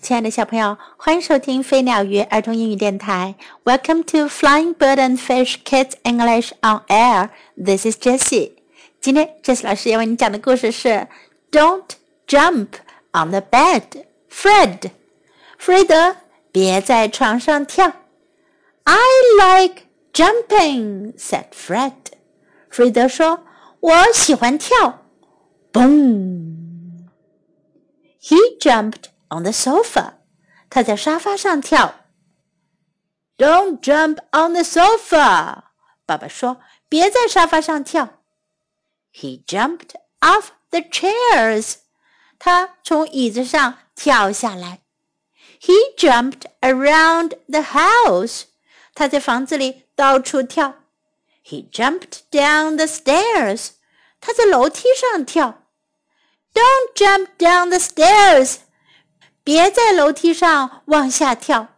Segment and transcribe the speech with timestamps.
[0.00, 3.34] 亲爱的小朋友，欢迎收听飞鸟鱼儿童英语电台。
[3.64, 7.30] Welcome to Flying Bird and Fish Kids English on Air.
[7.56, 8.52] This is Jessie.
[9.00, 11.08] 今天 Jessie 老师要为你讲的故事是
[11.50, 11.88] "Don't
[12.26, 12.68] jump
[13.12, 14.90] on the bed, Fred."
[15.58, 16.16] 弗瑞德，
[16.52, 17.90] 别在床上跳。
[18.84, 18.98] I
[19.38, 21.92] like jumping," said Fred.
[22.68, 25.06] 弗瑞德说：“我喜欢跳。”
[25.72, 27.08] Boom!
[28.20, 30.14] He jumped on the sofa.
[30.70, 31.94] 他在沙发上跳。
[33.36, 35.64] Don't jump on the sofa.
[36.06, 38.20] 爸爸说：“别在沙发上跳。”
[39.12, 41.76] He jumped off the chairs.
[42.38, 44.80] 他从椅子上跳下来。
[45.60, 48.44] He jumped around the house.
[48.94, 50.74] 他在房子里到处跳。
[51.44, 53.70] He jumped down the stairs.
[54.20, 55.62] 他在楼梯上跳。
[56.54, 58.58] Don't jump down the stairs.
[59.42, 61.68] 别在楼梯上往下跳。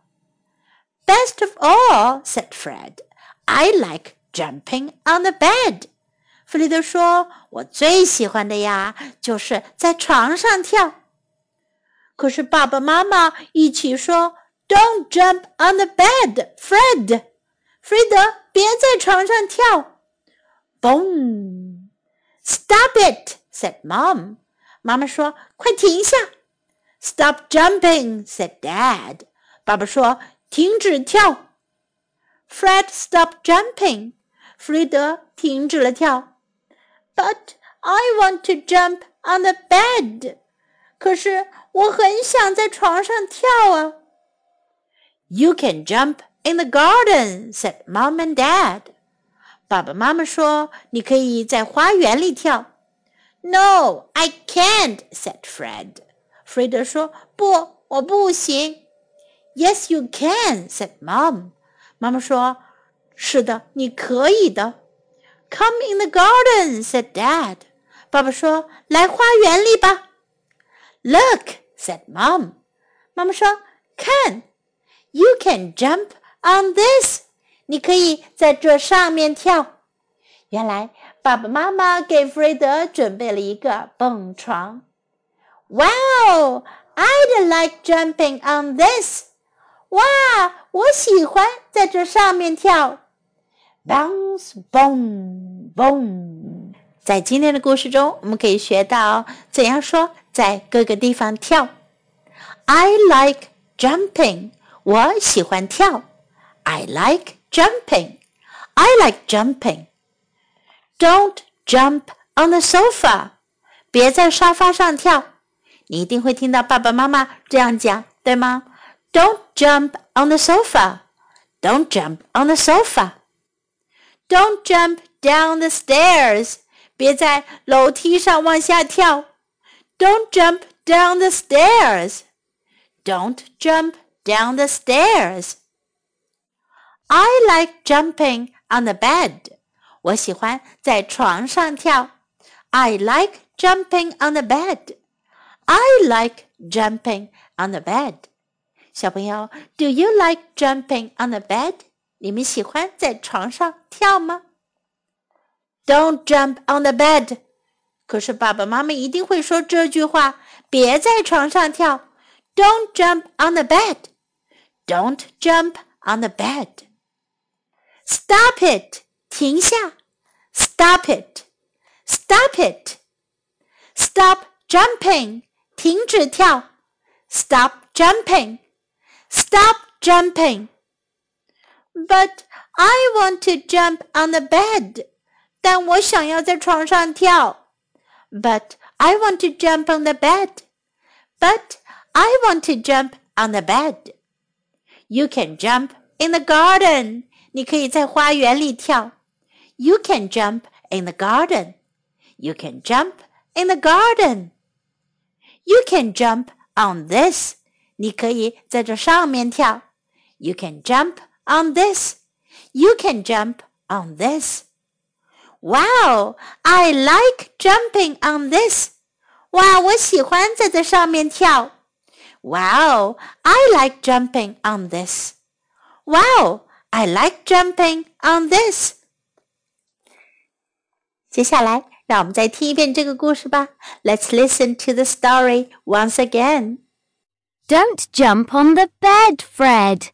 [1.04, 2.98] Best of all, said Fred,
[3.44, 5.88] I like jumping on the bed.
[6.44, 10.94] 弗里德说：“我最喜欢的呀，就是在床上跳。”
[12.16, 14.34] 可是爸爸妈妈一起说：“
[14.68, 17.24] Don't jump on the bed, Fred.
[17.82, 18.16] 弗瑞德，
[18.52, 20.00] 别在床上跳。”
[20.80, 21.88] Boom!
[22.44, 24.36] Stop it, said Mom.
[24.82, 26.16] 妈妈说：“快停下！”
[27.00, 29.20] Stop jumping," said Dad.
[29.64, 31.46] 爸爸说：“停止跳。”
[32.50, 34.12] Fred stopped jumping.
[34.58, 36.36] 弗瑞德停止了跳。
[37.14, 40.38] But I want to jump on the bed.
[40.98, 43.92] 可是我很想在床上跳啊。
[45.28, 48.82] You can jump in the garden," said Mom and Dad.
[49.68, 52.72] 爸爸妈妈说：“你可以在花园里跳。”
[53.42, 55.96] No, I can't," said Fred.
[56.51, 58.83] 弗瑞德说：“不，我不行。”
[59.55, 61.51] Yes, you can," said Mom.
[61.97, 62.57] 妈妈说
[63.15, 64.81] ：“是的，你可以的。”
[65.49, 67.55] Come in the garden," said Dad.
[68.09, 70.09] 爸爸说：“来花园里吧。”
[71.03, 72.55] Look," said Mom.
[73.13, 73.47] 妈妈说
[73.95, 74.43] ：“看
[75.11, 76.09] ，You can jump
[76.41, 77.21] on this.
[77.67, 79.77] 你可以在这上面跳。”
[80.49, 80.89] 原来
[81.21, 84.81] 爸爸妈妈给弗瑞德准备了一个蹦床。
[85.70, 86.64] Wow!
[86.94, 89.24] I'd like jumping on this.
[89.90, 90.02] 哇，
[90.70, 93.00] 我喜欢在这上面跳。
[93.86, 96.72] Bounce, boom, boom。
[97.02, 101.68] 在今天的故事中，我们可以学到怎样说在各个地方跳。
[102.64, 104.50] I like jumping.
[104.82, 106.02] 我喜欢跳。
[106.64, 108.18] I like jumping.
[108.74, 109.86] I like jumping.
[110.98, 112.02] Don't jump
[112.34, 113.30] on the sofa.
[113.90, 115.22] 别在沙发上跳。
[115.90, 118.64] 你一定会听到爸爸妈妈这样讲，对吗？
[119.12, 121.00] Don't jump on the sofa.
[121.60, 123.12] Don't jump on the sofa.
[124.28, 126.56] Don't jump down the stairs.
[126.96, 129.24] 别在楼梯上往下跳。
[129.98, 132.20] Don't jump down the stairs.
[133.04, 133.94] Don't jump
[134.24, 135.54] down the stairs.
[137.06, 139.40] I like jumping on the bed.
[140.02, 142.10] 我喜欢在床上跳。
[142.70, 144.96] I like jumping on the bed.
[145.66, 148.14] I like jumping on the bed.
[148.92, 151.74] 小朋友，Do you like jumping on the bed？
[152.18, 154.42] 你们喜欢在床上跳吗？
[155.84, 157.38] Don't jump on the bed。
[158.06, 160.40] 可是爸爸妈妈一定会说这句话：
[160.70, 162.08] 别在床上跳。
[162.54, 163.96] Don't jump on the bed.
[164.86, 166.68] Don't jump on the bed.
[168.06, 169.02] Stop it！
[169.28, 169.94] 停下。
[170.54, 171.42] Stop it!
[172.06, 172.96] Stop it!
[173.94, 175.42] Stop jumping!
[175.80, 176.70] 停止跳，
[177.30, 178.58] Stop jumping,
[179.28, 180.68] stop jumping.
[181.94, 185.06] But I want to jump on the bed.
[185.60, 187.68] 但我想要在床上跳。
[188.30, 190.50] But I want to jump on the bed.
[191.38, 191.76] But
[192.12, 194.14] I want to jump on the bed.
[195.08, 197.24] You can jump in the garden.
[197.52, 199.12] 你可以在花园里跳。
[199.76, 201.74] You can jump in the garden.
[202.36, 203.14] You can jump
[203.54, 204.50] in the garden.
[205.64, 207.54] You can jump on this.
[207.96, 209.82] 你可以在这上面跳。
[210.38, 212.16] You can jump on this.
[212.72, 214.64] You can jump on this.
[215.60, 218.90] Wow, I like jumping on this.
[219.50, 221.72] 哇，我喜欢在这上面跳。
[222.42, 225.32] Wow, I like jumping on this.
[226.04, 228.96] Wow, I like jumping on this.
[231.30, 233.68] 接下来 让我们再听一遍这个故事吧。
[234.02, 236.78] Let's listen to the story once again.
[237.68, 240.10] Don't jump on the bed, Fred.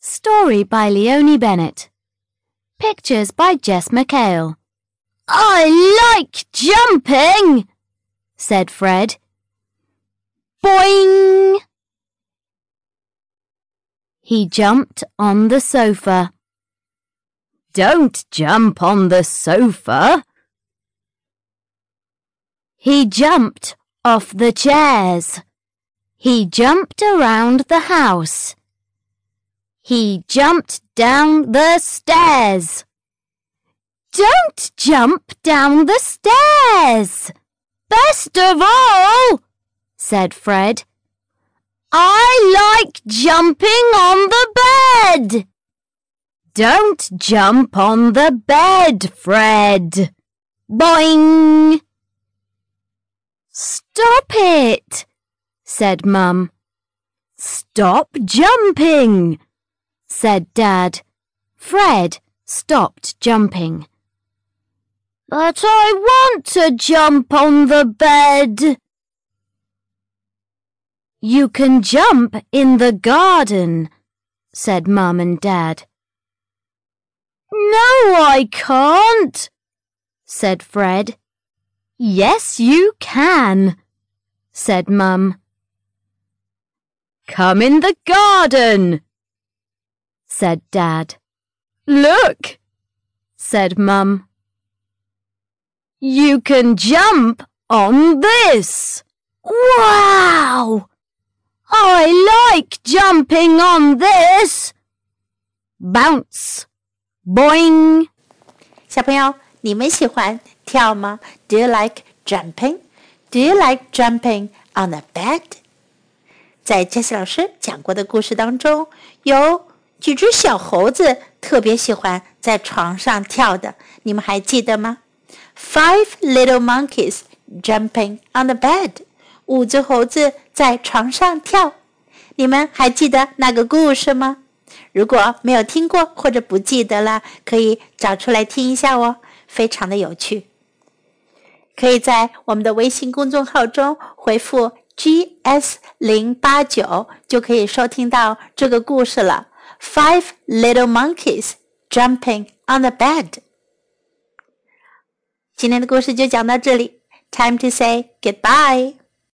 [0.00, 1.88] Story by Leonie Bennett.
[2.78, 4.56] Pictures by Jess McHale.
[5.26, 5.68] I
[6.16, 7.68] like jumping,
[8.36, 9.16] said Fred.
[10.64, 11.60] Boing!
[14.22, 16.32] He jumped on the sofa.
[17.74, 20.24] Don't jump on the sofa.
[22.83, 25.39] he jumped off the chairs.
[26.17, 28.57] He jumped around the house.
[29.81, 32.83] He jumped down the stairs.
[34.11, 37.31] Don't jump down the stairs.
[37.87, 39.39] Best of all,
[39.95, 40.83] said Fred.
[41.93, 45.47] I like jumping on the bed.
[46.53, 50.13] Don't jump on the bed, Fred.
[50.69, 51.79] Boing!
[53.53, 55.05] Stop it,
[55.63, 56.51] said Mum.
[57.37, 59.39] Stop jumping,
[60.07, 61.01] said Dad.
[61.55, 63.87] Fred stopped jumping.
[65.29, 68.77] But I want to jump on the bed,
[71.25, 73.89] you can jump in the garden,
[74.51, 75.87] said Mum and Dad.
[77.49, 79.49] No, I can't,
[80.25, 81.15] said Fred.
[82.02, 83.76] Yes, you can,
[84.52, 85.40] said Mum.
[87.26, 89.00] Come in the garden,
[90.26, 91.16] said Dad.
[91.86, 92.58] Look,
[93.36, 94.28] said Mum.
[96.00, 99.02] You can jump on this.
[99.44, 100.88] Wow!
[101.70, 104.72] I like jumping on this.
[105.80, 106.66] Bounce,
[107.26, 108.08] boing.
[108.88, 109.34] 小朋友，
[109.65, 112.79] 你们喜欢跳吗？Do you like jumping?
[113.31, 115.41] Do you like jumping on the bed?
[116.65, 118.87] 在 Jess 老师讲过的故事当中，
[119.23, 119.65] 有
[120.01, 124.97] 几只小猴子特别喜欢在床上跳的，你们还记得吗
[125.57, 127.19] ？Five little monkeys
[127.61, 128.91] jumping on the bed.
[129.45, 131.73] 五只猴子在床上跳，
[132.35, 134.39] 你们还记得那个故事吗？
[134.91, 139.15] 如果没有听过或者不记得了，可以找出来听一下哦，
[139.53, 140.47] 非常的有趣。
[141.75, 149.47] 可以在我们的微信公众号中回复 “gs 零八九”，就可以收听到这个故事了。
[149.79, 151.51] Five little monkeys
[151.89, 153.33] jumping on the bed。
[155.55, 157.01] 今天的故事就讲到这里
[157.31, 159.02] ，Time to say goodbye。